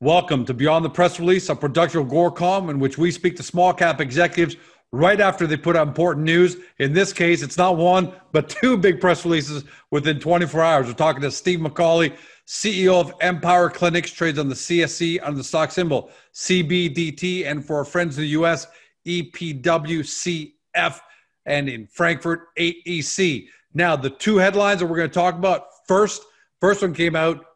Welcome 0.00 0.44
to 0.44 0.54
Beyond 0.54 0.84
the 0.84 0.90
Press 0.90 1.18
Release, 1.18 1.48
a 1.48 1.56
production 1.56 2.00
of 2.00 2.06
Agoracom, 2.06 2.70
in 2.70 2.78
which 2.78 2.98
we 2.98 3.10
speak 3.10 3.34
to 3.34 3.42
small 3.42 3.74
cap 3.74 4.00
executives 4.00 4.54
right 4.92 5.20
after 5.20 5.44
they 5.44 5.56
put 5.56 5.74
out 5.74 5.88
important 5.88 6.24
news. 6.24 6.56
In 6.78 6.92
this 6.92 7.12
case, 7.12 7.42
it's 7.42 7.58
not 7.58 7.76
one, 7.76 8.12
but 8.30 8.48
two 8.60 8.76
big 8.76 9.00
press 9.00 9.24
releases 9.24 9.64
within 9.90 10.20
24 10.20 10.62
hours. 10.62 10.86
We're 10.86 10.92
talking 10.92 11.20
to 11.22 11.32
Steve 11.32 11.58
McCauley, 11.58 12.16
CEO 12.46 13.00
of 13.00 13.12
Empower 13.20 13.70
Clinics, 13.70 14.12
trades 14.12 14.38
on 14.38 14.48
the 14.48 14.54
CSE 14.54 15.18
under 15.20 15.38
the 15.38 15.42
stock 15.42 15.72
symbol 15.72 16.12
CBDT, 16.32 17.44
and 17.46 17.64
for 17.64 17.78
our 17.78 17.84
friends 17.84 18.16
in 18.18 18.22
the 18.22 18.28
US, 18.28 18.68
EPWCF, 19.04 20.52
and 21.44 21.68
in 21.68 21.88
Frankfurt, 21.88 22.54
8EC. 22.56 23.48
Now, 23.74 23.96
the 23.96 24.10
two 24.10 24.36
headlines 24.36 24.78
that 24.78 24.86
we're 24.86 24.96
going 24.96 25.10
to 25.10 25.14
talk 25.14 25.34
about 25.34 25.66
first, 25.88 26.22
first 26.60 26.82
one 26.82 26.94
came 26.94 27.16
out 27.16 27.47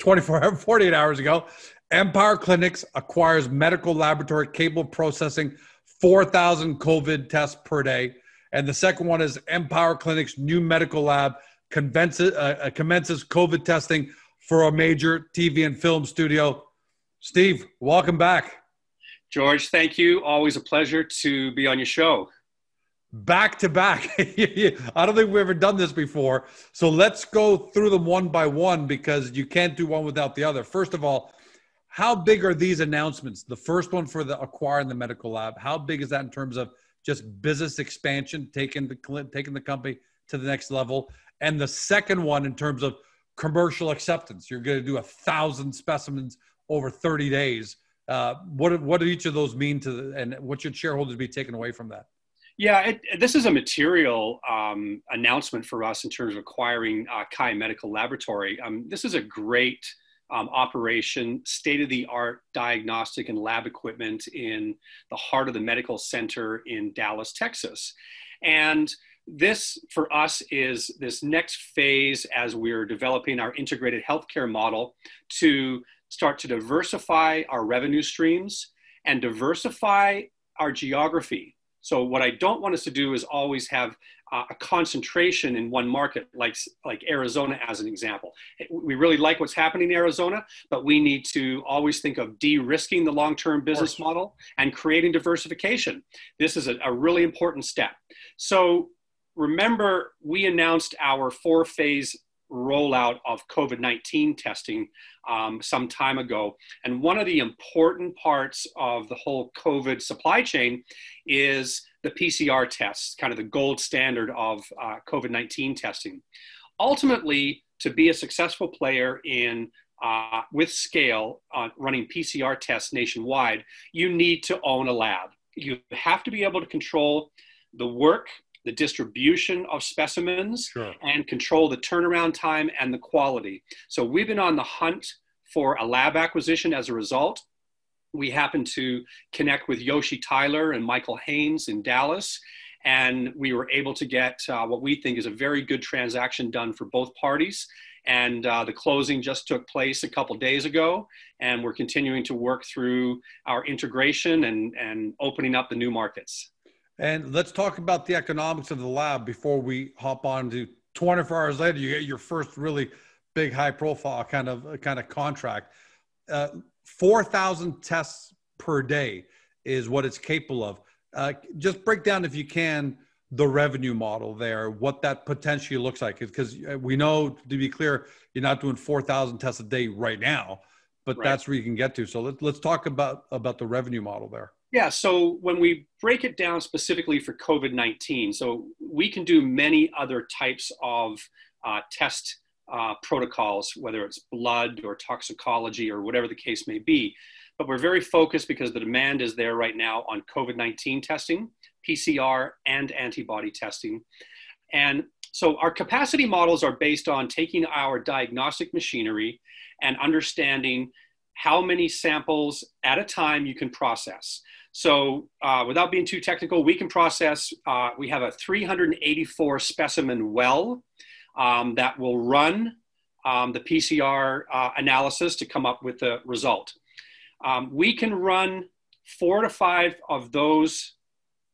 24 0.00 0.56
48 0.56 0.92
hours 0.92 1.18
ago. 1.20 1.46
Empower 1.92 2.36
Clinics 2.36 2.84
acquires 2.94 3.48
medical 3.48 3.94
laboratory 3.94 4.48
capable 4.48 4.84
processing 4.84 5.56
4,000 6.00 6.80
COVID 6.80 7.28
tests 7.28 7.56
per 7.64 7.82
day. 7.82 8.14
And 8.52 8.66
the 8.66 8.74
second 8.74 9.06
one 9.06 9.20
is 9.20 9.38
Empower 9.48 9.94
Clinics' 9.94 10.38
new 10.38 10.60
medical 10.60 11.02
lab 11.02 11.34
uh, 11.76 11.78
uh 11.78 12.70
commences 12.70 13.22
COVID 13.24 13.64
testing 13.64 14.10
for 14.40 14.64
a 14.64 14.72
major 14.72 15.28
TV 15.32 15.64
and 15.66 15.76
film 15.76 16.04
studio. 16.04 16.64
Steve, 17.20 17.66
welcome 17.78 18.18
back. 18.18 18.56
George, 19.30 19.68
thank 19.68 19.96
you. 19.96 20.24
Always 20.24 20.56
a 20.56 20.60
pleasure 20.60 21.04
to 21.04 21.52
be 21.54 21.68
on 21.68 21.78
your 21.78 21.86
show 21.86 22.28
back 23.12 23.58
to 23.58 23.68
back. 23.68 24.10
I 24.18 25.06
don't 25.06 25.14
think 25.14 25.28
we've 25.28 25.36
ever 25.36 25.54
done 25.54 25.76
this 25.76 25.92
before. 25.92 26.46
So 26.72 26.88
let's 26.88 27.24
go 27.24 27.56
through 27.56 27.90
them 27.90 28.04
one 28.04 28.28
by 28.28 28.46
one 28.46 28.86
because 28.86 29.32
you 29.32 29.46
can't 29.46 29.76
do 29.76 29.86
one 29.86 30.04
without 30.04 30.34
the 30.34 30.44
other. 30.44 30.64
First 30.64 30.94
of 30.94 31.04
all, 31.04 31.32
how 31.88 32.14
big 32.14 32.44
are 32.44 32.54
these 32.54 32.80
announcements? 32.80 33.42
The 33.42 33.56
first 33.56 33.92
one 33.92 34.06
for 34.06 34.22
the 34.22 34.40
acquiring 34.40 34.88
the 34.88 34.94
medical 34.94 35.32
lab. 35.32 35.58
How 35.58 35.76
big 35.76 36.02
is 36.02 36.08
that 36.10 36.20
in 36.20 36.30
terms 36.30 36.56
of 36.56 36.70
just 37.04 37.42
business 37.42 37.78
expansion, 37.78 38.48
taking 38.52 38.86
the 38.86 39.28
taking 39.32 39.54
the 39.54 39.60
company 39.60 39.98
to 40.28 40.38
the 40.38 40.46
next 40.46 40.70
level? 40.70 41.10
And 41.40 41.60
the 41.60 41.66
second 41.66 42.22
one 42.22 42.46
in 42.46 42.54
terms 42.54 42.82
of 42.82 42.96
commercial 43.40 43.90
acceptance. 43.90 44.50
You're 44.50 44.60
going 44.60 44.78
to 44.78 44.84
do 44.84 44.98
a 44.98 45.02
thousand 45.02 45.72
specimens 45.72 46.36
over 46.68 46.90
30 46.90 47.30
days. 47.30 47.76
Uh, 48.06 48.34
what 48.54 48.80
what 48.82 49.00
do 49.00 49.06
each 49.06 49.24
of 49.24 49.34
those 49.34 49.54
mean 49.54 49.80
to 49.80 49.92
the, 49.92 50.16
and 50.16 50.34
what 50.40 50.60
should 50.60 50.76
shareholders 50.76 51.16
be 51.16 51.26
taken 51.26 51.54
away 51.54 51.72
from 51.72 51.88
that? 51.88 52.06
Yeah, 52.60 52.80
it, 52.80 53.00
this 53.18 53.34
is 53.34 53.46
a 53.46 53.50
material 53.50 54.38
um, 54.46 55.00
announcement 55.08 55.64
for 55.64 55.82
us 55.82 56.04
in 56.04 56.10
terms 56.10 56.34
of 56.34 56.40
acquiring 56.40 57.06
uh, 57.10 57.24
Kai 57.34 57.54
Medical 57.54 57.90
Laboratory. 57.90 58.60
Um, 58.60 58.84
this 58.86 59.06
is 59.06 59.14
a 59.14 59.22
great 59.22 59.82
um, 60.30 60.50
operation, 60.50 61.40
state 61.46 61.80
of 61.80 61.88
the 61.88 62.06
art 62.10 62.42
diagnostic 62.52 63.30
and 63.30 63.38
lab 63.38 63.66
equipment 63.66 64.26
in 64.26 64.74
the 65.08 65.16
heart 65.16 65.48
of 65.48 65.54
the 65.54 65.60
medical 65.60 65.96
center 65.96 66.60
in 66.66 66.92
Dallas, 66.92 67.32
Texas. 67.32 67.94
And 68.42 68.94
this 69.26 69.78
for 69.90 70.12
us 70.12 70.42
is 70.50 70.90
this 71.00 71.22
next 71.22 71.56
phase 71.74 72.26
as 72.36 72.54
we're 72.54 72.84
developing 72.84 73.40
our 73.40 73.54
integrated 73.54 74.02
healthcare 74.06 74.50
model 74.50 74.96
to 75.38 75.82
start 76.10 76.38
to 76.40 76.48
diversify 76.48 77.40
our 77.48 77.64
revenue 77.64 78.02
streams 78.02 78.66
and 79.06 79.22
diversify 79.22 80.20
our 80.58 80.70
geography 80.70 81.56
so 81.80 82.04
what 82.04 82.22
I 82.22 82.30
don't 82.30 82.60
want 82.60 82.74
us 82.74 82.84
to 82.84 82.90
do 82.90 83.14
is 83.14 83.24
always 83.24 83.68
have 83.68 83.96
uh, 84.32 84.44
a 84.50 84.54
concentration 84.54 85.56
in 85.56 85.70
one 85.70 85.88
market, 85.88 86.28
like 86.34 86.56
like 86.84 87.02
Arizona 87.10 87.58
as 87.66 87.80
an 87.80 87.88
example. 87.88 88.32
We 88.70 88.94
really 88.94 89.16
like 89.16 89.40
what's 89.40 89.54
happening 89.54 89.90
in 89.90 89.96
Arizona, 89.96 90.44
but 90.70 90.84
we 90.84 91.00
need 91.00 91.24
to 91.32 91.62
always 91.66 92.00
think 92.00 92.18
of 92.18 92.38
de-risking 92.38 93.04
the 93.04 93.12
long-term 93.12 93.64
business 93.64 93.98
model 93.98 94.36
and 94.58 94.72
creating 94.72 95.12
diversification. 95.12 96.02
This 96.38 96.56
is 96.56 96.68
a, 96.68 96.76
a 96.84 96.92
really 96.92 97.24
important 97.24 97.64
step. 97.64 97.90
So 98.36 98.90
remember, 99.34 100.12
we 100.22 100.46
announced 100.46 100.94
our 101.00 101.30
four-phase 101.30 102.16
rollout 102.50 103.18
of 103.26 103.46
COVID 103.48 103.80
19 103.80 104.36
testing 104.36 104.88
um, 105.28 105.60
some 105.62 105.88
time 105.88 106.18
ago. 106.18 106.56
And 106.84 107.02
one 107.02 107.18
of 107.18 107.26
the 107.26 107.38
important 107.38 108.16
parts 108.16 108.66
of 108.76 109.08
the 109.08 109.14
whole 109.14 109.50
COVID 109.56 110.02
supply 110.02 110.42
chain 110.42 110.82
is 111.26 111.82
the 112.02 112.10
PCR 112.10 112.68
tests, 112.68 113.14
kind 113.18 113.32
of 113.32 113.36
the 113.36 113.44
gold 113.44 113.80
standard 113.80 114.30
of 114.36 114.62
uh, 114.80 114.96
COVID 115.08 115.30
19 115.30 115.74
testing. 115.74 116.22
Ultimately, 116.78 117.62
to 117.80 117.90
be 117.90 118.08
a 118.08 118.14
successful 118.14 118.68
player 118.68 119.20
in 119.24 119.70
uh, 120.02 120.42
with 120.52 120.70
scale 120.72 121.42
uh, 121.54 121.68
running 121.76 122.06
PCR 122.06 122.58
tests 122.58 122.92
nationwide, 122.92 123.64
you 123.92 124.10
need 124.12 124.42
to 124.44 124.58
own 124.64 124.88
a 124.88 124.92
lab. 124.92 125.30
You 125.56 125.78
have 125.92 126.22
to 126.24 126.30
be 126.30 126.42
able 126.42 126.60
to 126.60 126.66
control 126.66 127.32
the 127.74 127.86
work 127.86 128.28
the 128.64 128.72
distribution 128.72 129.66
of 129.70 129.82
specimens 129.82 130.66
sure. 130.66 130.94
and 131.02 131.26
control 131.26 131.68
the 131.68 131.76
turnaround 131.78 132.34
time 132.34 132.70
and 132.78 132.92
the 132.92 132.98
quality. 132.98 133.62
So 133.88 134.04
we've 134.04 134.26
been 134.26 134.38
on 134.38 134.56
the 134.56 134.62
hunt 134.62 135.06
for 135.52 135.74
a 135.76 135.84
lab 135.84 136.16
acquisition 136.16 136.72
as 136.74 136.88
a 136.88 136.94
result. 136.94 137.40
We 138.12 138.30
happened 138.30 138.66
to 138.74 139.02
connect 139.32 139.68
with 139.68 139.80
Yoshi 139.80 140.18
Tyler 140.18 140.72
and 140.72 140.84
Michael 140.84 141.18
Haynes 141.24 141.68
in 141.68 141.82
Dallas, 141.82 142.40
and 142.84 143.32
we 143.36 143.52
were 143.52 143.70
able 143.70 143.94
to 143.94 144.04
get 144.04 144.40
uh, 144.48 144.66
what 144.66 144.82
we 144.82 145.00
think 145.00 145.18
is 145.18 145.26
a 145.26 145.30
very 145.30 145.62
good 145.62 145.82
transaction 145.82 146.50
done 146.50 146.72
for 146.72 146.86
both 146.86 147.14
parties. 147.14 147.66
And 148.06 148.46
uh, 148.46 148.64
the 148.64 148.72
closing 148.72 149.20
just 149.20 149.46
took 149.46 149.68
place 149.68 150.02
a 150.04 150.08
couple 150.08 150.34
days 150.36 150.64
ago, 150.64 151.06
and 151.40 151.62
we're 151.62 151.74
continuing 151.74 152.24
to 152.24 152.34
work 152.34 152.64
through 152.64 153.20
our 153.46 153.64
integration 153.66 154.44
and, 154.44 154.74
and 154.80 155.12
opening 155.20 155.54
up 155.54 155.68
the 155.68 155.76
new 155.76 155.90
markets. 155.90 156.50
And 157.00 157.32
let's 157.32 157.50
talk 157.50 157.78
about 157.78 158.04
the 158.04 158.14
economics 158.14 158.70
of 158.70 158.78
the 158.78 158.86
lab 158.86 159.24
before 159.24 159.58
we 159.58 159.92
hop 159.96 160.26
on 160.26 160.50
to 160.50 160.68
24 160.94 161.44
hours 161.44 161.58
later. 161.58 161.78
You 161.78 161.88
get 161.88 162.02
your 162.02 162.18
first 162.18 162.58
really 162.58 162.90
big, 163.34 163.54
high 163.54 163.70
profile 163.70 164.22
kind 164.22 164.50
of 164.50 164.78
kind 164.82 164.98
of 164.98 165.08
contract. 165.08 165.72
Uh, 166.30 166.48
4,000 166.84 167.82
tests 167.82 168.34
per 168.58 168.82
day 168.82 169.24
is 169.64 169.88
what 169.88 170.04
it's 170.04 170.18
capable 170.18 170.62
of. 170.62 170.80
Uh, 171.14 171.32
just 171.56 171.86
break 171.86 172.04
down, 172.04 172.26
if 172.26 172.34
you 172.34 172.44
can, 172.44 172.98
the 173.30 173.48
revenue 173.48 173.94
model 173.94 174.34
there, 174.34 174.70
what 174.70 175.00
that 175.00 175.24
potentially 175.24 175.78
looks 175.78 176.02
like. 176.02 176.18
Because 176.18 176.58
uh, 176.70 176.78
we 176.78 176.96
know, 176.96 177.30
to 177.30 177.56
be 177.56 177.70
clear, 177.70 178.08
you're 178.34 178.42
not 178.42 178.60
doing 178.60 178.76
4,000 178.76 179.38
tests 179.38 179.60
a 179.60 179.64
day 179.64 179.88
right 179.88 180.20
now, 180.20 180.60
but 181.06 181.16
right. 181.16 181.24
that's 181.24 181.48
where 181.48 181.56
you 181.56 181.62
can 181.62 181.74
get 181.74 181.94
to. 181.94 182.04
So 182.04 182.20
let, 182.20 182.42
let's 182.42 182.60
talk 182.60 182.84
about 182.84 183.24
about 183.32 183.56
the 183.56 183.66
revenue 183.66 184.02
model 184.02 184.28
there. 184.28 184.52
Yeah, 184.72 184.88
so 184.88 185.38
when 185.40 185.58
we 185.58 185.86
break 186.00 186.22
it 186.22 186.36
down 186.36 186.60
specifically 186.60 187.18
for 187.18 187.34
COVID 187.34 187.72
19, 187.72 188.32
so 188.32 188.66
we 188.80 189.10
can 189.10 189.24
do 189.24 189.42
many 189.42 189.90
other 189.98 190.28
types 190.38 190.70
of 190.82 191.18
uh, 191.64 191.80
test 191.90 192.38
uh, 192.72 192.94
protocols, 193.02 193.72
whether 193.76 194.04
it's 194.04 194.20
blood 194.30 194.82
or 194.84 194.94
toxicology 194.94 195.90
or 195.90 196.02
whatever 196.02 196.28
the 196.28 196.36
case 196.36 196.68
may 196.68 196.78
be. 196.78 197.14
But 197.58 197.66
we're 197.66 197.78
very 197.78 198.00
focused 198.00 198.46
because 198.46 198.72
the 198.72 198.80
demand 198.80 199.20
is 199.20 199.34
there 199.34 199.56
right 199.56 199.76
now 199.76 200.04
on 200.08 200.22
COVID 200.34 200.56
19 200.56 201.02
testing, 201.02 201.50
PCR, 201.88 202.50
and 202.66 202.92
antibody 202.92 203.50
testing. 203.50 204.02
And 204.72 205.04
so 205.32 205.56
our 205.58 205.70
capacity 205.72 206.26
models 206.26 206.62
are 206.62 206.76
based 206.76 207.08
on 207.08 207.26
taking 207.26 207.66
our 207.66 207.98
diagnostic 207.98 208.72
machinery 208.72 209.40
and 209.82 209.96
understanding 209.98 210.90
how 211.34 211.60
many 211.60 211.88
samples 211.88 212.64
at 212.84 212.98
a 212.98 213.04
time 213.04 213.46
you 213.46 213.54
can 213.54 213.70
process. 213.70 214.42
So 214.72 215.28
uh, 215.42 215.64
without 215.66 215.90
being 215.90 216.06
too 216.06 216.20
technical, 216.20 216.62
we 216.62 216.74
can 216.74 216.88
process, 216.88 217.52
uh, 217.66 217.90
we 217.98 218.08
have 218.08 218.22
a 218.22 218.30
384 218.30 219.58
specimen 219.58 220.32
well 220.32 220.84
um, 221.36 221.74
that 221.74 221.98
will 221.98 222.18
run 222.18 222.76
um, 223.24 223.52
the 223.52 223.60
PCR 223.60 224.42
uh, 224.52 224.70
analysis 224.76 225.36
to 225.36 225.46
come 225.46 225.66
up 225.66 225.82
with 225.82 225.98
the 225.98 226.18
result. 226.24 226.72
Um, 227.44 227.70
we 227.72 227.96
can 227.96 228.14
run 228.14 228.68
four 229.18 229.42
to 229.42 229.48
five 229.48 229.96
of 230.08 230.32
those 230.32 230.94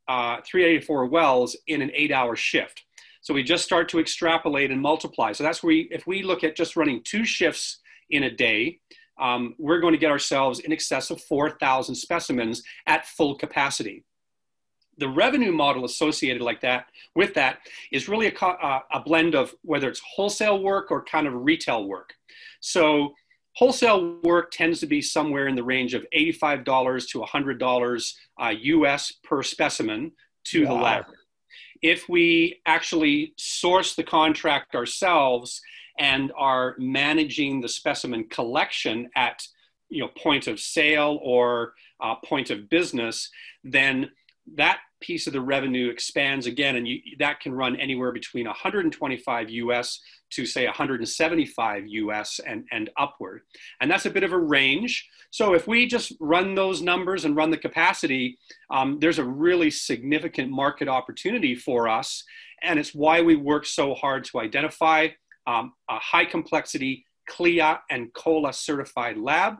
uh, 0.08 0.36
384 0.44 1.06
wells 1.06 1.56
in 1.66 1.82
an 1.82 1.90
eight 1.94 2.12
hour 2.12 2.36
shift. 2.36 2.84
So 3.22 3.34
we 3.34 3.42
just 3.42 3.64
start 3.64 3.88
to 3.88 3.98
extrapolate 3.98 4.70
and 4.70 4.80
multiply. 4.80 5.32
So 5.32 5.42
that's 5.42 5.62
where 5.62 5.68
we, 5.68 5.88
if 5.90 6.06
we 6.06 6.22
look 6.22 6.44
at 6.44 6.54
just 6.54 6.76
running 6.76 7.02
two 7.02 7.24
shifts 7.24 7.80
in 8.10 8.22
a 8.22 8.30
day, 8.30 8.78
um, 9.18 9.54
we're 9.58 9.80
going 9.80 9.92
to 9.92 9.98
get 9.98 10.10
ourselves 10.10 10.60
in 10.60 10.72
excess 10.72 11.10
of 11.10 11.22
4,000 11.22 11.94
specimens 11.94 12.62
at 12.86 13.06
full 13.06 13.34
capacity. 13.34 14.04
The 14.98 15.08
revenue 15.08 15.52
model 15.52 15.84
associated 15.84 16.42
like 16.42 16.60
that 16.62 16.86
with 17.14 17.34
that 17.34 17.58
is 17.92 18.08
really 18.08 18.28
a, 18.28 18.44
uh, 18.44 18.80
a 18.92 19.00
blend 19.00 19.34
of 19.34 19.54
whether 19.62 19.88
it's 19.88 20.00
wholesale 20.00 20.62
work 20.62 20.90
or 20.90 21.04
kind 21.04 21.26
of 21.26 21.34
retail 21.34 21.86
work. 21.86 22.14
So 22.60 23.14
wholesale 23.56 24.18
work 24.22 24.50
tends 24.50 24.80
to 24.80 24.86
be 24.86 25.02
somewhere 25.02 25.48
in 25.48 25.54
the 25.54 25.62
range 25.62 25.94
of 25.94 26.06
$85 26.14 27.08
to 27.10 27.20
$100 27.20 28.14
uh, 28.40 28.48
US 28.48 29.12
per 29.22 29.42
specimen 29.42 30.12
to 30.44 30.66
the 30.66 30.72
lab. 30.72 31.04
If 31.82 32.08
we 32.08 32.60
actually 32.64 33.34
source 33.36 33.94
the 33.94 34.04
contract 34.04 34.74
ourselves 34.74 35.60
and 35.98 36.32
are 36.36 36.74
managing 36.78 37.60
the 37.60 37.68
specimen 37.68 38.24
collection 38.28 39.08
at 39.14 39.46
you 39.88 40.00
know 40.00 40.08
point 40.08 40.46
of 40.46 40.60
sale 40.60 41.18
or 41.22 41.74
uh, 42.00 42.14
point 42.16 42.50
of 42.50 42.68
business, 42.68 43.30
then 43.64 44.10
that 44.54 44.78
piece 45.00 45.26
of 45.26 45.32
the 45.32 45.40
revenue 45.40 45.90
expands 45.90 46.46
again, 46.46 46.76
and 46.76 46.88
you, 46.88 47.00
that 47.18 47.40
can 47.40 47.52
run 47.52 47.76
anywhere 47.76 48.12
between 48.12 48.46
125 48.46 49.50
US 49.50 50.00
to 50.30 50.46
say 50.46 50.64
175 50.64 51.86
US 51.86 52.40
and, 52.46 52.64
and 52.72 52.90
upward. 52.96 53.42
And 53.80 53.90
that's 53.90 54.06
a 54.06 54.10
bit 54.10 54.24
of 54.24 54.32
a 54.32 54.38
range. 54.38 55.08
So 55.30 55.54
if 55.54 55.66
we 55.66 55.86
just 55.86 56.12
run 56.20 56.54
those 56.54 56.82
numbers 56.82 57.24
and 57.24 57.36
run 57.36 57.50
the 57.50 57.58
capacity, 57.58 58.38
um, 58.70 58.98
there's 59.00 59.18
a 59.18 59.24
really 59.24 59.70
significant 59.70 60.50
market 60.50 60.88
opportunity 60.88 61.54
for 61.54 61.88
us. 61.88 62.24
And 62.62 62.78
it's 62.78 62.94
why 62.94 63.20
we 63.20 63.36
work 63.36 63.66
so 63.66 63.94
hard 63.94 64.24
to 64.26 64.40
identify 64.40 65.08
um, 65.46 65.72
a 65.88 65.98
high 65.98 66.24
complexity 66.24 67.04
CLIA 67.28 67.80
and 67.90 68.12
COLA 68.14 68.52
certified 68.52 69.16
lab. 69.16 69.56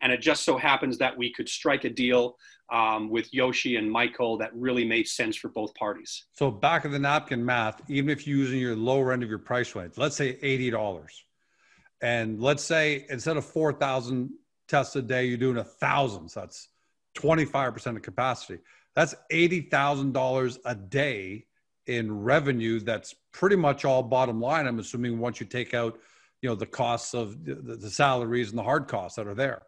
And 0.00 0.12
it 0.12 0.20
just 0.20 0.44
so 0.44 0.56
happens 0.56 0.98
that 0.98 1.16
we 1.16 1.32
could 1.32 1.48
strike 1.48 1.84
a 1.84 1.90
deal 1.90 2.36
um, 2.70 3.10
with 3.10 3.32
Yoshi 3.32 3.76
and 3.76 3.90
Michael 3.90 4.38
that 4.38 4.54
really 4.54 4.84
made 4.84 5.08
sense 5.08 5.36
for 5.36 5.48
both 5.48 5.74
parties. 5.74 6.26
So 6.32 6.50
back 6.50 6.84
of 6.84 6.92
the 6.92 6.98
napkin 6.98 7.44
math, 7.44 7.82
even 7.88 8.10
if 8.10 8.26
you're 8.26 8.36
using 8.36 8.60
your 8.60 8.76
lower 8.76 9.12
end 9.12 9.22
of 9.22 9.28
your 9.28 9.38
price 9.38 9.74
range, 9.74 9.94
let's 9.96 10.16
say 10.16 10.34
$80. 10.36 11.08
And 12.00 12.40
let's 12.40 12.62
say 12.62 13.06
instead 13.10 13.36
of 13.36 13.44
4,000 13.44 14.30
tests 14.68 14.94
a 14.94 15.02
day, 15.02 15.24
you're 15.24 15.38
doing 15.38 15.56
a 15.56 15.64
thousand. 15.64 16.28
So 16.28 16.40
that's 16.40 16.68
25% 17.16 17.96
of 17.96 18.02
capacity. 18.02 18.60
That's 18.94 19.14
$80,000 19.32 20.58
a 20.64 20.74
day 20.74 21.46
in 21.88 22.20
revenue. 22.22 22.80
That's 22.80 23.14
pretty 23.32 23.56
much 23.56 23.84
all 23.84 24.02
bottom 24.02 24.40
line. 24.40 24.66
I'm 24.66 24.78
assuming 24.78 25.18
once 25.18 25.40
you 25.40 25.46
take 25.46 25.74
out, 25.74 25.98
you 26.42 26.48
know, 26.48 26.54
the 26.54 26.66
costs 26.66 27.14
of 27.14 27.44
the, 27.44 27.54
the 27.54 27.90
salaries 27.90 28.50
and 28.50 28.58
the 28.58 28.62
hard 28.62 28.86
costs 28.86 29.16
that 29.16 29.26
are 29.26 29.34
there. 29.34 29.62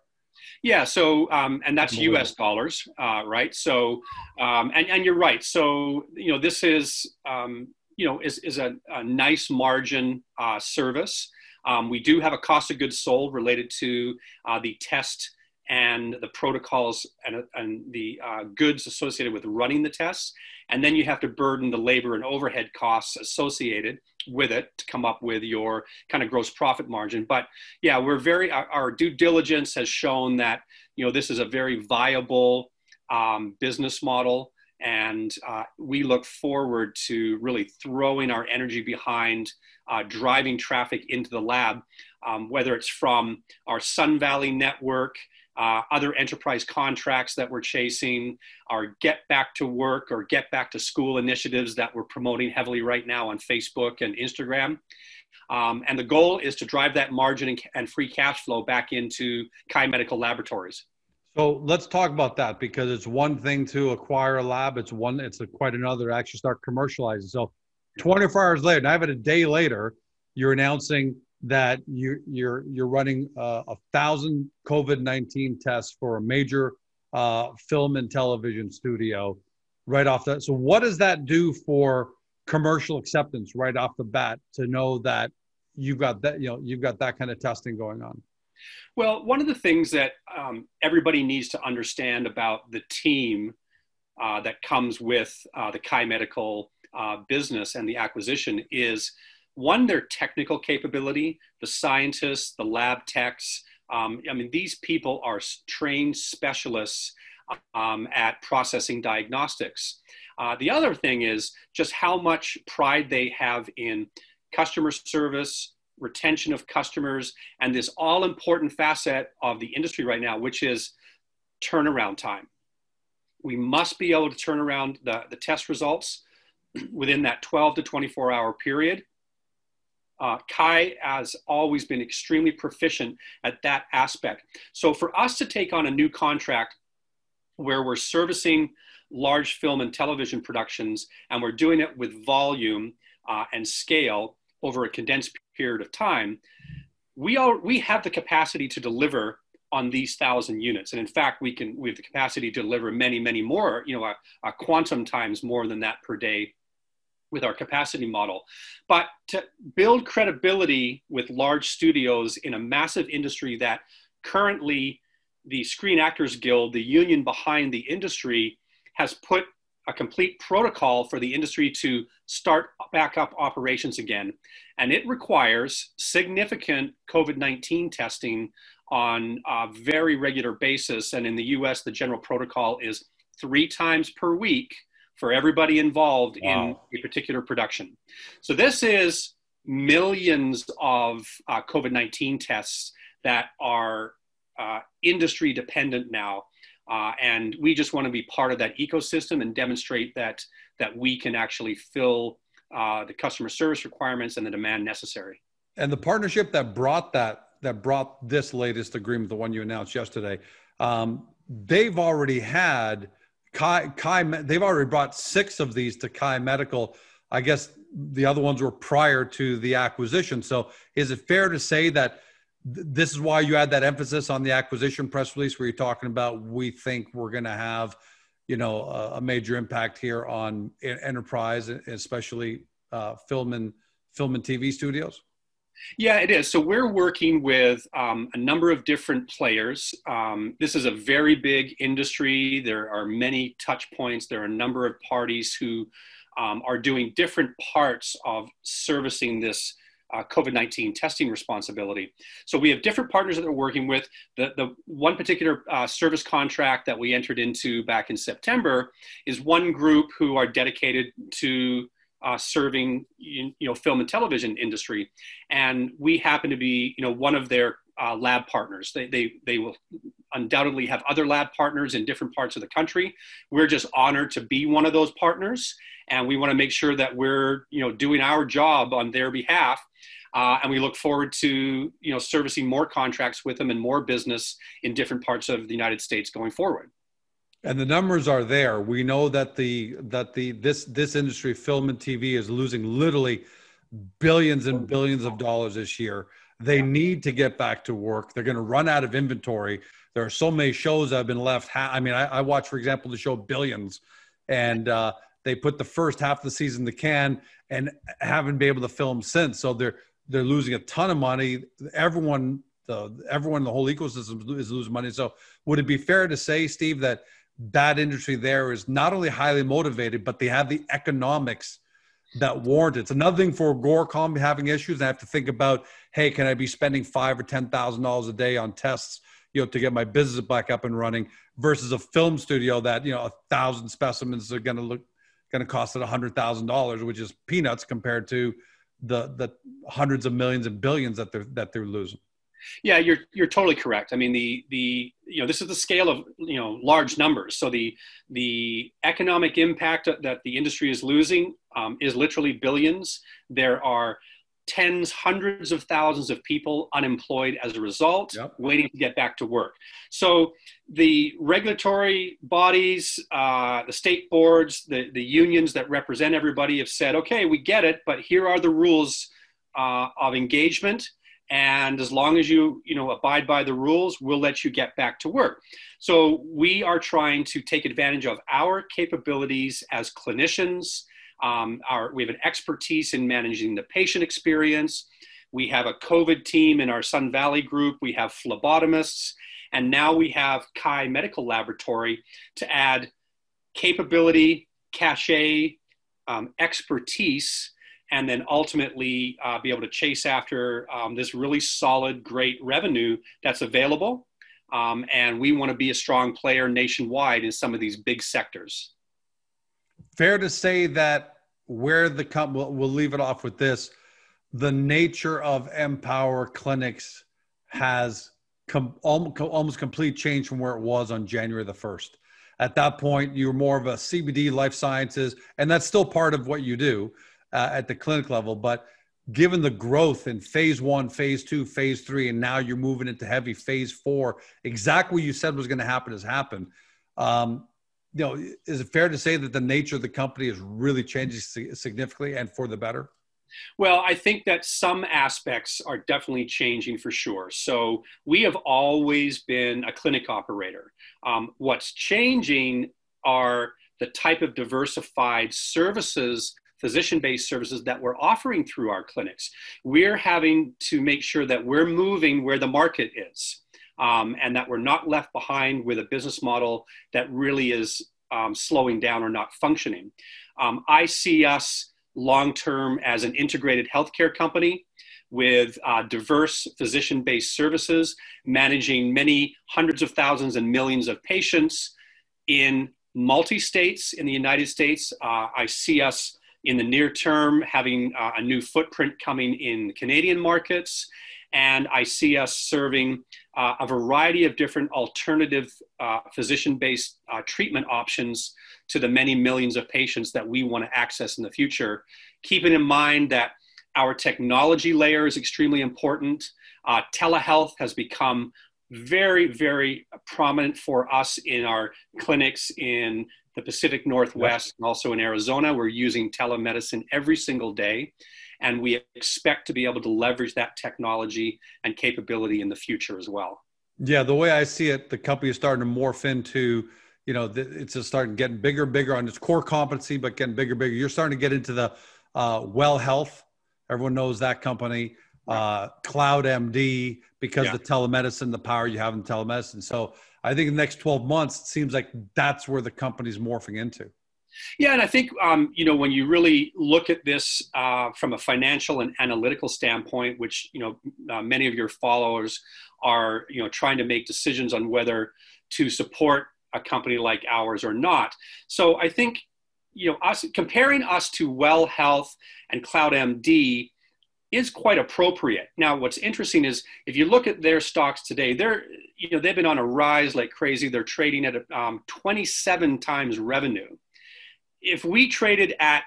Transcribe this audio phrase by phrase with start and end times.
[0.62, 0.84] Yeah.
[0.84, 2.34] So, um, and that's U.S.
[2.34, 3.54] dollars, uh, right?
[3.54, 4.00] So,
[4.40, 5.42] um, and and you're right.
[5.42, 10.58] So, you know, this is um, you know is is a, a nice margin uh,
[10.58, 11.30] service.
[11.66, 14.14] Um, we do have a cost of goods sold related to
[14.48, 15.30] uh, the test
[15.70, 20.34] and the protocols and, and the uh, goods associated with running the tests.
[20.68, 24.84] And then you have to burden the labor and overhead costs associated with it to
[24.86, 27.24] come up with your kind of gross profit margin.
[27.24, 27.46] But
[27.82, 30.62] yeah, we're very, our, our due diligence has shown that,
[30.96, 32.72] you know, this is a very viable
[33.08, 34.52] um, business model.
[34.80, 39.52] And uh, we look forward to really throwing our energy behind
[39.88, 41.80] uh, driving traffic into the lab,
[42.26, 45.16] um, whether it's from our Sun Valley network,
[45.56, 48.38] uh, other enterprise contracts that we're chasing,
[48.70, 52.82] our get back to work or get back to school initiatives that we're promoting heavily
[52.82, 54.78] right now on Facebook and Instagram.
[55.50, 59.44] Um, and the goal is to drive that margin and, free cash flow back into
[59.68, 60.86] Kai Medical Laboratories.
[61.36, 64.78] So let's talk about that because it's one thing to acquire a lab.
[64.78, 67.28] It's one, it's a, quite another to actually start commercializing.
[67.28, 67.52] So
[67.98, 69.94] 24 hours later, now even a day later,
[70.34, 76.20] you're announcing that you, you're you're running uh, a thousand COVID nineteen tests for a
[76.20, 76.74] major
[77.12, 79.36] uh, film and television studio
[79.86, 80.42] right off that.
[80.42, 82.10] So what does that do for
[82.46, 85.30] commercial acceptance right off the bat to know that
[85.76, 88.22] you've got that you know you've got that kind of testing going on?
[88.96, 93.54] Well, one of the things that um, everybody needs to understand about the team
[94.20, 99.12] uh, that comes with uh, the Kai Medical uh, business and the acquisition is
[99.60, 103.62] one, their technical capability, the scientists, the lab techs.
[103.92, 107.12] Um, I mean, these people are trained specialists
[107.74, 110.00] um, at processing diagnostics.
[110.38, 114.06] Uh, the other thing is just how much pride they have in
[114.52, 120.38] customer service, retention of customers, and this all important facet of the industry right now,
[120.38, 120.92] which is
[121.62, 122.48] turnaround time.
[123.42, 126.22] We must be able to turn around the, the test results
[126.92, 129.02] within that 12 to 24 hour period.
[130.20, 134.44] Uh, Kai has always been extremely proficient at that aspect.
[134.72, 136.76] So for us to take on a new contract
[137.56, 138.70] where we're servicing
[139.10, 142.92] large film and television productions and we're doing it with volume
[143.28, 146.38] uh, and scale over a condensed period of time,
[147.16, 149.40] we, are, we have the capacity to deliver
[149.72, 150.92] on these thousand units.
[150.92, 153.96] And in fact, we can we have the capacity to deliver many, many more, you
[153.96, 156.52] know, a, a quantum times more than that per day
[157.30, 158.42] with our capacity model.
[158.88, 159.44] But to
[159.76, 163.80] build credibility with large studios in a massive industry that
[164.22, 165.00] currently
[165.46, 168.58] the Screen Actors Guild, the union behind the industry,
[168.94, 169.44] has put
[169.88, 174.32] a complete protocol for the industry to start back up operations again.
[174.78, 178.50] And it requires significant COVID 19 testing
[178.90, 181.12] on a very regular basis.
[181.12, 183.04] And in the US, the general protocol is
[183.40, 184.74] three times per week
[185.20, 186.80] for everybody involved wow.
[186.90, 187.96] in a particular production.
[188.40, 189.34] So this is
[189.66, 194.14] millions of uh, COVID 19 tests that are
[194.58, 196.44] uh, industry dependent now.
[196.90, 200.42] Uh, and we just want to be part of that ecosystem and demonstrate that,
[200.78, 202.38] that we can actually fill
[202.74, 205.40] uh, the customer service requirements and the demand necessary.
[205.76, 209.94] And the partnership that brought that, that brought this latest agreement, the one you announced
[209.94, 210.38] yesterday,
[210.80, 213.10] um, they've already had
[213.52, 216.96] Kai, Kai, they've already brought six of these to Kai Medical.
[217.30, 220.42] I guess the other ones were prior to the acquisition.
[220.42, 222.20] So is it fair to say that
[222.74, 225.76] th- this is why you had that emphasis on the acquisition press release where you're
[225.76, 227.96] talking about we think we're going to have,
[228.46, 233.72] you know, a, a, major impact here on enterprise, especially uh, film and
[234.12, 235.22] film and TV studios?
[235.98, 236.50] Yeah, it is.
[236.50, 239.94] So we're working with um, a number of different players.
[240.08, 242.60] Um, this is a very big industry.
[242.60, 244.26] There are many touch points.
[244.26, 245.88] There are a number of parties who
[246.38, 249.74] um, are doing different parts of servicing this
[250.12, 252.12] uh, COVID 19 testing responsibility.
[252.44, 254.08] So we have different partners that we're working with.
[254.36, 258.92] The, the one particular uh, service contract that we entered into back in September
[259.26, 261.88] is one group who are dedicated to
[262.22, 265.10] uh, serving you know film and television industry,
[265.50, 268.92] and we happen to be you know one of their uh, lab partners.
[268.94, 269.76] They, they they will
[270.34, 273.14] undoubtedly have other lab partners in different parts of the country.
[273.50, 275.74] We're just honored to be one of those partners,
[276.08, 279.30] and we want to make sure that we're you know doing our job on their
[279.30, 279.84] behalf.
[280.32, 284.02] Uh, and we look forward to you know servicing more contracts with them and more
[284.02, 286.90] business in different parts of the United States going forward
[287.64, 288.80] and the numbers are there.
[288.80, 293.44] We know that the that the this this industry film and tv is losing literally
[294.18, 296.28] billions and billions of dollars this year.
[296.58, 298.34] They need to get back to work.
[298.34, 299.80] They're going to run out of inventory.
[300.14, 302.68] There are so many shows that have been left ha- i mean I, I watch
[302.68, 304.00] for example the show billions
[304.48, 305.12] and uh,
[305.44, 307.40] they put the first half of the season to can
[307.70, 307.90] and
[308.20, 309.58] haven't been able to film since.
[309.60, 309.96] So they're
[310.28, 311.64] they're losing a ton of money.
[311.94, 315.10] Everyone the everyone the whole ecosystem is losing money.
[315.10, 317.22] So would it be fair to say steve that
[317.72, 321.78] that industry there is not only highly motivated, but they have the economics
[322.38, 323.00] that warrant it.
[323.00, 325.02] It's another thing for Agoracom having issues.
[325.02, 328.28] I have to think about, hey, can I be spending five or ten thousand dollars
[328.28, 329.20] a day on tests,
[329.52, 333.04] you know, to get my business back up and running, versus a film studio that
[333.04, 335.02] you know a thousand specimens are going to look
[335.52, 338.54] going to cost it a hundred thousand dollars, which is peanuts compared to
[339.02, 339.52] the the
[339.88, 342.20] hundreds of millions and billions that they're that they're losing.
[342.82, 344.12] Yeah, you're you're totally correct.
[344.12, 347.56] I mean, the the you know this is the scale of you know large numbers.
[347.56, 347.96] So the
[348.28, 353.20] the economic impact that the industry is losing um, is literally billions.
[353.48, 354.18] There are
[354.70, 358.52] tens, hundreds of thousands of people unemployed as a result, yep.
[358.58, 359.74] waiting to get back to work.
[360.10, 360.52] So
[360.92, 367.14] the regulatory bodies, uh, the state boards, the the unions that represent everybody have said,
[367.16, 369.28] okay, we get it, but here are the rules
[369.76, 371.08] uh, of engagement
[371.50, 374.94] and as long as you you know abide by the rules we'll let you get
[374.96, 375.62] back to work.
[375.98, 381.04] So we are trying to take advantage of our capabilities as clinicians.
[381.42, 385.06] Um, our, we have an expertise in managing the patient experience.
[385.52, 387.96] We have a covid team in our sun valley group.
[388.00, 389.34] We have phlebotomists.
[389.72, 392.24] And now we have kai medical laboratory
[392.56, 393.10] to add
[393.74, 395.78] capability cachet
[396.26, 397.72] um, expertise
[398.10, 403.16] and then ultimately uh, be able to chase after um, this really solid, great revenue
[403.42, 404.26] that's available.
[404.72, 408.22] Um, and we want to be a strong player nationwide in some of these big
[408.22, 408.94] sectors.
[410.16, 411.34] Fair to say that
[411.66, 413.90] where the company, we'll, we'll leave it off with this,
[414.52, 417.24] the nature of Empower clinics
[417.68, 418.30] has
[418.66, 422.10] com- almost complete change from where it was on January the 1st.
[422.58, 426.34] At that point, you were more of a CBD life sciences, and that's still part
[426.34, 427.12] of what you do
[427.52, 428.54] uh, at the clinic level.
[428.54, 428.86] But
[429.32, 433.26] given the growth in phase one, phase two, phase three, and now you're moving into
[433.26, 436.68] heavy phase four, exactly what you said was going to happen has happened.
[437.16, 437.68] Um,
[438.12, 438.34] you know,
[438.66, 441.40] is it fair to say that the nature of the company is really changing
[441.74, 443.10] significantly and for the better?
[443.78, 447.50] Well, I think that some aspects are definitely changing for sure.
[447.50, 450.92] So we have always been a clinic operator.
[451.24, 452.90] Um, what's changing
[453.24, 459.50] are the type of diversified services physician based services that we're offering through our clinics.
[459.84, 463.60] We're having to make sure that we're moving where the market is
[463.98, 468.54] um, and that we're not left behind with a business model that really is um,
[468.54, 470.10] slowing down or not functioning.
[470.60, 474.86] Um, I see us long term as an integrated healthcare company
[475.30, 481.94] with uh, diverse physician based services, managing many hundreds of thousands and millions of patients
[482.48, 485.12] in multi states in the United States.
[485.22, 489.92] Uh, I see us in the near term having uh, a new footprint coming in
[489.92, 491.08] Canadian markets.
[491.52, 493.24] And I see us serving
[493.56, 498.54] uh, a variety of different alternative uh, physician based uh, treatment options
[498.88, 502.04] to the many millions of patients that we want to access in the future.
[502.44, 503.52] Keeping in mind that
[503.96, 506.44] our technology layer is extremely important.
[506.86, 508.52] Uh, telehealth has become
[508.90, 513.26] very, very prominent for us in our clinics in
[513.56, 515.72] the Pacific Northwest and also in Arizona.
[515.74, 518.12] We're using telemedicine every single day.
[518.60, 523.18] And we expect to be able to leverage that technology and capability in the future
[523.18, 523.62] as well.
[523.98, 526.88] Yeah, the way I see it, the company is starting to morph into,
[527.26, 530.74] you know, it's just starting getting bigger, bigger on its core competency, but getting bigger,
[530.74, 530.94] bigger.
[530.94, 531.92] You're starting to get into the
[532.34, 533.44] uh, well health.
[533.90, 535.16] Everyone knows that company.
[535.50, 537.72] Uh, Cloud MD because yeah.
[537.72, 539.82] the telemedicine, the power you have in telemedicine.
[539.82, 540.14] So
[540.44, 543.78] I think in the next 12 months, it seems like that's where the company's morphing
[543.78, 544.10] into.
[544.78, 548.32] Yeah, and I think um, you know when you really look at this uh, from
[548.32, 551.00] a financial and analytical standpoint, which you know
[551.32, 552.60] uh, many of your followers
[553.02, 555.32] are you know trying to make decisions on whether
[555.70, 558.34] to support a company like ours or not.
[558.66, 559.38] So I think
[559.92, 562.34] you know us comparing us to Well Health
[562.70, 563.90] and CloudMD
[564.52, 565.68] is quite appropriate.
[565.76, 568.84] Now, what's interesting is if you look at their stocks today, they're
[569.16, 570.88] you know they've been on a rise like crazy.
[570.88, 573.96] They're trading at um, 27 times revenue.
[574.80, 576.04] If we traded at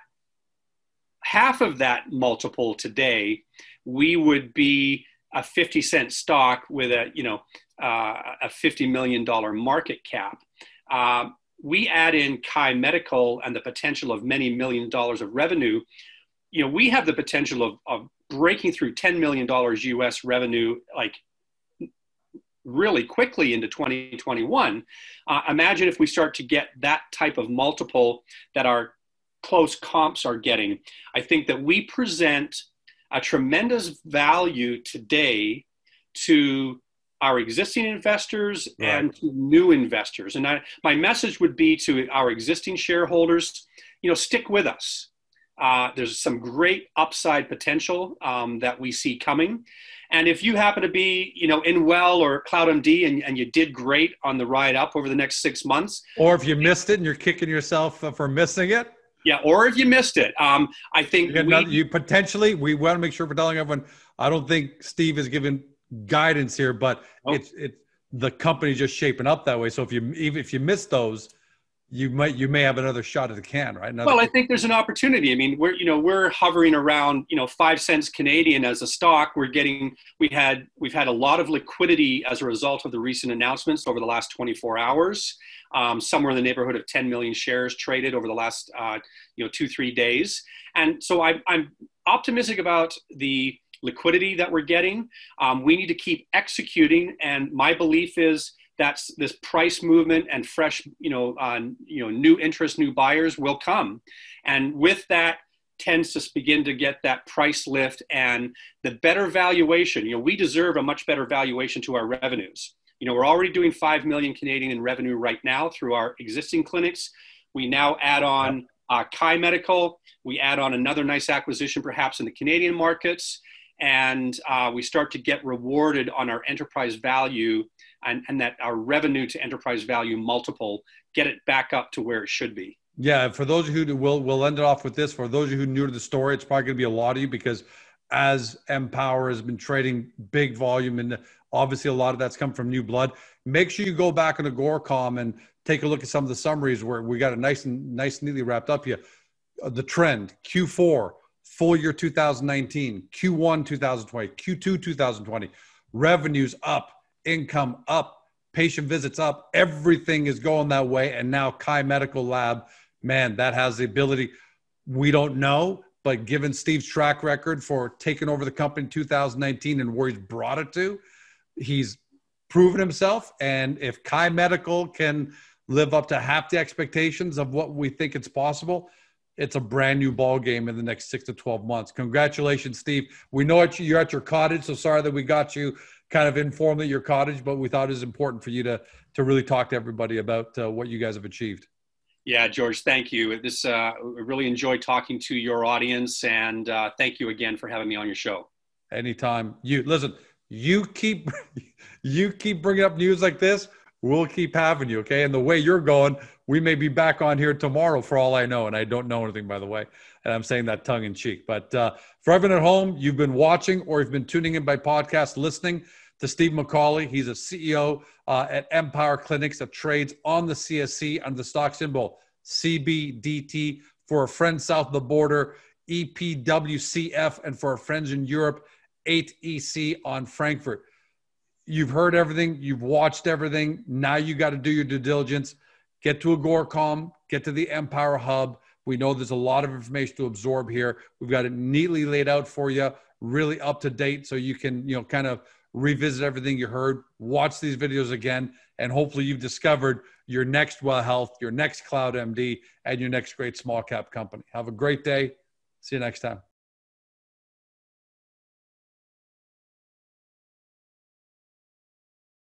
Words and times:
half 1.24 1.62
of 1.62 1.78
that 1.78 2.12
multiple 2.12 2.74
today, 2.76 3.44
we 3.86 4.16
would 4.16 4.54
be 4.54 5.06
a 5.34 5.42
50 5.42 5.82
cent 5.82 6.14
stock 6.14 6.64
with 6.70 6.92
a 6.92 7.12
you 7.14 7.24
know 7.24 7.42
uh, 7.82 8.16
a 8.42 8.50
50 8.50 8.88
million 8.88 9.24
dollar 9.24 9.54
market 9.54 10.04
cap. 10.04 10.40
Uh, 10.92 11.30
we 11.64 11.88
add 11.88 12.14
in 12.14 12.42
Kai 12.42 12.74
Medical 12.74 13.42
and 13.44 13.56
the 13.56 13.62
potential 13.62 14.12
of 14.12 14.24
many 14.24 14.54
million 14.54 14.90
dollars 14.90 15.22
of 15.22 15.34
revenue. 15.34 15.80
You 16.54 16.62
know, 16.62 16.70
we 16.70 16.90
have 16.90 17.06
the 17.08 17.14
potential 17.14 17.64
of, 17.64 17.80
of 17.88 18.08
breaking 18.30 18.74
through 18.74 18.94
$10 18.94 19.18
million 19.18 19.48
US 20.00 20.24
revenue 20.24 20.76
like 20.96 21.16
really 22.64 23.04
quickly 23.04 23.54
into 23.54 23.68
2021. 23.68 24.84
Uh, 25.28 25.42
imagine 25.50 25.88
if 25.88 26.00
we 26.00 26.06
start 26.06 26.36
to 26.36 26.44
get 26.44 26.70
that 26.80 27.02
type 27.12 27.38
of 27.38 27.50
multiple 27.50 28.24
that 28.54 28.68
our 28.68 28.94
close 29.42 29.76
comps 29.76 30.26
are 30.26 30.38
getting. 30.38 30.80
I 31.16 31.22
think 31.22 31.48
that 31.48 31.62
we 31.62 31.82
present 31.82 32.56
a 33.12 33.20
tremendous 33.20 34.00
value 34.06 34.82
today 34.84 35.66
to 36.26 36.80
our 37.22 37.40
existing 37.40 37.86
investors 37.86 38.68
and 38.80 39.16
to 39.16 39.32
new 39.34 39.72
investors. 39.72 40.36
And 40.36 40.46
I, 40.46 40.62
my 40.84 40.94
message 40.94 41.40
would 41.40 41.56
be 41.56 41.76
to 41.78 42.08
our 42.10 42.30
existing 42.30 42.76
shareholders, 42.76 43.66
you 44.02 44.10
know, 44.10 44.14
stick 44.14 44.50
with 44.50 44.68
us. 44.68 45.10
Uh, 45.60 45.92
there's 45.96 46.20
some 46.20 46.40
great 46.40 46.88
upside 46.96 47.48
potential 47.48 48.18
um, 48.22 48.60
that 48.60 48.80
we 48.80 48.92
see 48.92 49.18
coming. 49.18 49.64
And 50.12 50.28
if 50.28 50.44
you 50.44 50.56
happen 50.56 50.84
to 50.84 50.90
be, 50.90 51.32
you 51.36 51.48
know, 51.48 51.62
in 51.62 51.86
Well 51.86 52.22
or 52.22 52.44
CloudMD 52.44 53.08
and, 53.08 53.24
and 53.24 53.38
you 53.38 53.50
did 53.52 53.74
great 53.74 54.14
on 54.24 54.38
the 54.38 54.46
ride 54.46 54.76
up 54.76 54.96
over 54.96 55.10
the 55.10 55.16
next 55.16 55.42
six 55.42 55.66
months. 55.66 56.04
Or 56.18 56.36
if 56.36 56.46
you 56.46 56.56
missed 56.56 56.90
it 56.90 56.96
and 56.96 57.06
you're 57.06 57.16
kicking 57.16 57.50
yourself 57.50 58.00
for 58.00 58.28
missing 58.28 58.72
it. 58.72 58.92
Yeah, 59.26 59.40
or 59.44 59.68
if 59.68 59.78
you 59.78 59.86
missed 59.86 60.18
it. 60.18 60.34
Um, 60.40 60.68
I 60.94 61.02
think 61.02 61.34
we, 61.34 61.66
you 61.68 61.86
potentially, 61.86 62.56
we 62.56 62.76
want 62.76 62.96
to 62.96 63.00
make 63.00 63.14
sure 63.14 63.26
we're 63.26 63.36
telling 63.36 63.58
everyone, 63.58 63.86
I 64.20 64.30
don't 64.30 64.48
think 64.48 64.84
Steve 64.84 65.18
is 65.18 65.30
giving 65.30 65.64
guidance 66.06 66.58
here, 66.58 66.74
but 66.74 67.04
oh. 67.26 67.34
it's, 67.34 67.54
it's 67.58 67.78
the 68.12 68.30
company 68.30 68.74
just 68.74 68.96
shaping 68.96 69.26
up 69.26 69.46
that 69.46 69.60
way. 69.60 69.70
So 69.70 69.82
if 69.82 69.92
you, 69.92 70.12
even 70.14 70.40
if 70.40 70.54
you 70.54 70.60
miss 70.60 70.86
those, 70.86 71.30
you 71.94 72.10
might 72.10 72.36
you 72.36 72.48
may 72.48 72.64
have 72.64 72.80
another 72.80 73.04
shot 73.04 73.30
at 73.30 73.36
the 73.36 73.42
can, 73.42 73.76
right? 73.76 73.94
Another 73.94 74.08
well, 74.08 74.20
I 74.20 74.26
think 74.26 74.48
there's 74.48 74.64
an 74.64 74.72
opportunity. 74.72 75.32
I 75.32 75.36
mean, 75.36 75.60
we're 75.60 75.74
you 75.74 75.86
know 75.86 76.00
we're 76.00 76.30
hovering 76.30 76.74
around 76.74 77.26
you 77.30 77.38
know 77.38 77.46
five 77.46 77.80
cents 77.80 78.10
Canadian 78.10 78.66
as 78.66 78.82
a 78.82 78.88
stock. 78.88 79.34
We're 79.36 79.46
getting 79.46 79.96
we 80.20 80.28
had 80.30 80.66
we've 80.80 80.94
had 80.94 81.08
a 81.08 81.12
lot 81.12 81.40
of 81.40 81.50
liquidity 81.50 82.26
as 82.26 82.42
a 82.42 82.46
result 82.46 82.84
of 82.86 82.92
the 82.92 83.00
recent 83.00 83.32
announcements 83.32 83.86
over 83.86 84.00
the 84.00 84.08
last 84.08 84.30
24 84.30 84.80
hours. 84.80 85.38
Um, 85.76 86.02
somewhere 86.02 86.32
in 86.32 86.36
the 86.36 86.42
neighborhood 86.42 86.76
of 86.76 86.86
10 86.88 87.10
million 87.10 87.34
shares 87.34 87.76
traded 87.76 88.16
over 88.16 88.28
the 88.28 88.34
last 88.34 88.72
uh, 88.78 88.98
you 89.36 89.46
know 89.46 89.52
two 89.54 89.68
three 89.68 89.92
days, 89.92 90.44
and 90.76 91.02
so 91.04 91.22
I, 91.22 91.36
I'm 91.48 91.74
optimistic 92.08 92.58
about 92.58 92.96
the 93.18 93.56
liquidity 93.84 94.34
that 94.36 94.52
we're 94.52 94.62
getting. 94.62 95.10
Um, 95.40 95.64
we 95.64 95.76
need 95.76 95.88
to 95.88 95.96
keep 95.96 96.28
executing, 96.34 97.16
and 97.22 97.52
my 97.52 97.76
belief 97.76 98.18
is 98.18 98.54
that's 98.84 99.14
this 99.16 99.36
price 99.42 99.82
movement 99.82 100.26
and 100.32 100.46
fresh, 100.46 100.86
you 101.00 101.10
know, 101.10 101.36
uh, 101.40 101.60
you 101.86 102.04
know, 102.04 102.10
new 102.10 102.38
interest, 102.40 102.78
new 102.78 102.94
buyers 102.94 103.38
will 103.38 103.58
come, 103.58 104.02
and 104.46 104.74
with 104.76 105.02
that 105.08 105.38
tends 105.80 106.14
to 106.14 106.32
begin 106.34 106.64
to 106.64 106.74
get 106.74 106.98
that 107.04 107.26
price 107.26 107.68
lift 107.68 108.04
and 108.12 108.56
the 108.84 108.92
better 109.08 109.28
valuation. 109.28 110.06
You 110.06 110.14
know, 110.14 110.20
we 110.20 110.36
deserve 110.36 110.78
a 110.78 110.84
much 110.84 111.06
better 111.06 111.26
valuation 111.26 111.82
to 111.84 111.96
our 111.96 112.06
revenues. 112.06 112.76
You 113.00 113.08
know, 113.08 113.14
we're 113.16 113.26
already 113.26 113.52
doing 113.52 113.72
five 113.72 114.06
million 114.06 114.34
Canadian 114.34 114.72
in 114.72 114.82
revenue 114.82 115.16
right 115.16 115.40
now 115.44 115.70
through 115.70 115.94
our 115.94 116.16
existing 116.20 116.64
clinics. 116.64 117.10
We 117.54 117.68
now 117.68 117.98
add 118.02 118.24
on 118.24 118.68
uh, 118.90 119.04
Kai 119.14 119.38
Medical. 119.38 120.00
We 120.24 120.40
add 120.40 120.60
on 120.60 120.74
another 120.74 121.04
nice 121.04 121.30
acquisition, 121.30 121.82
perhaps 121.82 122.20
in 122.20 122.26
the 122.26 122.32
Canadian 122.32 122.76
markets, 122.76 123.42
and 123.82 124.38
uh, 124.48 124.72
we 124.74 124.82
start 124.82 125.12
to 125.12 125.18
get 125.18 125.44
rewarded 125.44 126.10
on 126.10 126.30
our 126.30 126.42
enterprise 126.48 126.96
value 126.96 127.64
and, 128.06 128.24
and 128.28 128.40
that 128.42 128.58
our 128.62 128.76
revenue 128.76 129.28
to 129.28 129.42
enterprise 129.42 129.84
value 129.84 130.18
multiple 130.18 130.84
get 131.14 131.28
it 131.28 131.38
back 131.46 131.74
up 131.74 131.92
to 131.92 132.02
where 132.02 132.24
it 132.24 132.30
should 132.30 132.56
be. 132.56 132.78
Yeah, 132.98 133.30
for 133.30 133.46
those 133.46 133.68
who 133.68 133.96
will 133.96 134.22
we'll 134.22 134.46
end 134.46 134.60
it 134.60 134.66
off 134.66 134.84
with 134.84 134.96
this. 134.96 135.14
For 135.14 135.28
those 135.28 135.50
who 135.50 135.64
are 135.64 135.66
new 135.66 135.88
to 135.88 135.92
the 135.92 136.00
story, 136.00 136.36
it's 136.36 136.46
probably 136.46 136.66
going 136.66 136.76
to 136.76 136.78
be 136.78 136.84
a 136.84 136.90
lot 136.90 137.16
of 137.16 137.22
you 137.22 137.28
because 137.28 137.64
as 138.12 138.58
Empower 138.70 139.30
has 139.30 139.42
been 139.42 139.58
trading 139.58 140.12
big 140.32 140.56
volume 140.56 141.00
and 141.00 141.18
obviously 141.52 141.90
a 141.90 141.94
lot 141.94 142.14
of 142.14 142.20
that's 142.20 142.38
come 142.38 142.54
from 142.54 142.70
new 142.70 142.84
blood. 142.84 143.12
Make 143.46 143.72
sure 143.72 143.86
you 143.86 143.94
go 143.94 144.12
back 144.12 144.40
on 144.40 144.46
the 144.46 144.52
Agoracom 144.52 145.20
and 145.20 145.34
take 145.66 145.84
a 145.84 145.88
look 145.88 146.04
at 146.04 146.10
some 146.10 146.24
of 146.24 146.30
the 146.30 146.36
summaries 146.36 146.84
where 146.84 147.02
we 147.02 147.18
got 147.18 147.34
a 147.34 147.36
nice 147.36 147.66
and 147.66 147.96
nice 147.96 148.22
neatly 148.22 148.42
wrapped 148.42 148.70
up 148.70 148.86
here. 148.86 149.00
Uh, 149.64 149.70
the 149.70 149.84
trend 149.84 150.36
Q4, 150.46 151.12
full 151.44 151.76
year 151.76 151.94
2019, 151.94 153.08
Q1 153.12 153.66
2020, 153.66 154.28
Q2 154.30 154.82
2020, 154.82 155.50
revenues 155.94 156.56
up, 156.64 157.03
income 157.26 157.84
up, 157.88 158.24
patient 158.54 158.88
visits 158.88 159.20
up. 159.20 159.50
Everything 159.54 160.28
is 160.28 160.40
going 160.40 160.70
that 160.70 160.88
way. 160.88 161.14
And 161.14 161.30
now 161.30 161.52
Kai 161.52 161.84
Medical 161.84 162.26
Lab, 162.26 162.66
man, 163.02 163.36
that 163.38 163.54
has 163.54 163.78
the 163.78 163.86
ability. 163.86 164.32
We 164.86 165.12
don't 165.12 165.38
know, 165.38 165.84
but 166.04 166.26
given 166.26 166.54
Steve's 166.54 166.86
track 166.86 167.24
record 167.24 167.64
for 167.64 167.90
taking 168.00 168.30
over 168.30 168.46
the 168.46 168.52
company 168.52 168.86
in 168.86 168.90
2019 168.90 169.82
and 169.82 169.96
where 169.96 170.10
he's 170.10 170.20
brought 170.20 170.60
it 170.60 170.74
to, 170.74 171.00
he's 171.56 171.98
proven 172.50 172.80
himself. 172.80 173.34
And 173.42 173.78
if 173.80 174.04
Kai 174.04 174.30
Medical 174.30 174.88
can 174.88 175.34
live 175.68 175.94
up 175.94 176.08
to 176.08 176.20
half 176.20 176.50
the 176.50 176.58
expectations 176.58 177.38
of 177.38 177.54
what 177.54 177.74
we 177.74 177.90
think 177.90 178.16
it's 178.16 178.28
possible, 178.28 178.90
it's 179.38 179.56
a 179.56 179.60
brand 179.60 180.00
new 180.00 180.12
ball 180.12 180.38
game 180.38 180.70
in 180.70 180.78
the 180.78 180.84
next 180.84 181.10
six 181.10 181.24
to 181.24 181.34
12 181.34 181.66
months. 181.66 181.92
Congratulations, 181.92 182.78
Steve. 182.78 183.06
We 183.32 183.44
know 183.44 183.64
you're 183.64 184.00
at 184.00 184.12
your 184.12 184.22
cottage, 184.22 184.64
so 184.64 184.76
sorry 184.76 185.02
that 185.02 185.12
we 185.12 185.24
got 185.24 185.56
you 185.56 185.76
kind 186.10 186.28
of 186.28 186.38
informally 186.38 186.88
your 186.88 187.02
cottage, 187.02 187.44
but 187.44 187.58
we 187.58 187.70
thought 187.70 187.90
it 187.90 187.94
was 187.94 188.04
important 188.04 188.44
for 188.44 188.50
you 188.50 188.64
to 188.64 188.82
to 189.16 189.24
really 189.24 189.44
talk 189.44 189.70
to 189.70 189.76
everybody 189.76 190.18
about 190.18 190.58
uh, 190.58 190.70
what 190.70 190.88
you 190.88 190.98
guys 190.98 191.16
have 191.16 191.26
achieved. 191.26 191.68
Yeah, 192.26 192.48
George, 192.48 192.84
thank 192.84 193.12
you. 193.12 193.40
This 193.42 193.66
uh, 193.66 193.92
really 194.02 194.48
enjoyed 194.48 194.82
talking 194.82 195.20
to 195.26 195.36
your 195.36 195.66
audience, 195.66 196.24
and 196.24 196.70
uh, 196.70 196.92
thank 196.98 197.20
you 197.20 197.30
again 197.30 197.58
for 197.58 197.68
having 197.68 197.88
me 197.88 197.96
on 197.96 198.06
your 198.06 198.16
show. 198.16 198.50
Anytime. 198.92 199.56
You 199.62 199.84
listen. 199.84 200.14
You 200.50 200.86
keep 200.86 201.30
you 202.04 202.32
keep 202.32 202.62
bringing 202.62 202.84
up 202.84 202.98
news 202.98 203.22
like 203.22 203.40
this. 203.40 203.68
We'll 204.02 204.28
keep 204.28 204.56
having 204.56 204.90
you, 204.90 205.00
okay? 205.00 205.24
And 205.24 205.34
the 205.34 205.40
way 205.40 205.58
you're 205.58 205.80
going, 205.80 206.18
we 206.46 206.60
may 206.60 206.76
be 206.76 206.90
back 206.90 207.22
on 207.22 207.38
here 207.38 207.54
tomorrow 207.54 208.02
for 208.02 208.18
all 208.18 208.36
I 208.36 208.46
know, 208.46 208.68
and 208.68 208.76
I 208.76 208.84
don't 208.84 209.08
know 209.08 209.24
anything, 209.24 209.48
by 209.48 209.60
the 209.60 209.66
way. 209.66 209.86
And 210.26 210.34
I'm 210.34 210.44
saying 210.44 210.66
that 210.66 210.86
tongue 210.86 211.04
in 211.04 211.14
cheek. 211.14 211.46
But 211.46 211.74
uh, 211.76 211.96
for 212.22 212.34
everyone 212.34 212.58
at 212.58 212.64
home, 212.64 212.96
you've 212.98 213.18
been 213.18 213.34
watching 213.34 213.82
or 213.82 214.02
you've 214.02 214.12
been 214.12 214.26
tuning 214.26 214.56
in 214.56 214.64
by 214.64 214.78
podcast, 214.78 215.38
listening 215.38 215.84
to 216.20 216.28
Steve 216.28 216.52
McCauley. 216.52 217.10
He's 217.10 217.28
a 217.28 217.32
CEO 217.32 218.02
uh, 218.28 218.48
at 218.50 218.68
Empower 218.72 219.18
Clinics 219.18 219.60
that 219.60 219.72
trades 219.72 220.14
on 220.24 220.46
the 220.46 220.54
CSE 220.54 221.22
under 221.26 221.38
the 221.38 221.44
stock 221.44 221.76
symbol 221.76 222.20
CBDT. 222.46 223.82
For 224.08 224.22
our 224.22 224.28
friends 224.28 224.66
south 224.66 224.88
of 224.88 224.94
the 224.94 225.00
border, 225.00 225.56
EPWCF, 225.90 227.44
and 227.44 227.58
for 227.58 227.72
our 227.72 227.78
friends 227.78 228.12
in 228.12 228.26
Europe, 228.26 228.68
8EC 229.08 229.98
on 230.06 230.26
Frankfurt. 230.26 230.84
You've 231.66 231.90
heard 231.90 232.14
everything, 232.14 232.58
you've 232.60 232.82
watched 232.82 233.28
everything. 233.28 233.84
Now 233.88 234.16
you 234.16 234.36
got 234.36 234.50
to 234.50 234.58
do 234.58 234.70
your 234.70 234.84
due 234.84 235.00
diligence. 235.00 235.56
Get 236.02 236.20
to 236.22 236.36
Agoracom, 236.36 237.12
get 237.30 237.46
to 237.46 237.52
the 237.54 237.70
Empower 237.70 238.18
Hub. 238.18 238.60
We 238.86 238.98
know 238.98 239.14
there's 239.14 239.32
a 239.32 239.36
lot 239.36 239.64
of 239.64 239.72
information 239.72 240.16
to 240.18 240.26
absorb 240.26 240.70
here. 240.70 240.98
We've 241.20 241.30
got 241.30 241.46
it 241.46 241.54
neatly 241.54 242.06
laid 242.06 242.28
out 242.28 242.48
for 242.48 242.70
you, 242.70 242.92
really 243.22 243.60
up 243.62 243.82
to 243.82 243.90
date, 243.90 244.28
so 244.28 244.36
you 244.36 244.56
can, 244.56 244.88
you 244.88 244.96
know, 244.96 245.04
kind 245.04 245.28
of 245.28 245.42
revisit 245.74 246.24
everything 246.24 246.58
you 246.58 246.68
heard, 246.68 247.04
watch 247.20 247.60
these 247.60 247.78
videos 247.78 248.12
again, 248.12 248.54
and 248.80 248.92
hopefully 248.92 249.26
you've 249.26 249.40
discovered 249.40 250.02
your 250.28 250.46
next 250.46 250.82
well 250.82 251.02
health, 251.02 251.36
your 251.42 251.52
next 251.52 251.86
cloud 251.86 252.16
MD, 252.16 252.60
and 252.86 253.00
your 253.00 253.10
next 253.10 253.36
great 253.38 253.58
small 253.58 253.82
cap 253.82 254.12
company. 254.12 254.44
Have 254.54 254.68
a 254.68 254.72
great 254.72 255.04
day. 255.04 255.34
See 255.82 255.96
you 255.96 256.00
next 256.00 256.20
time. 256.20 256.53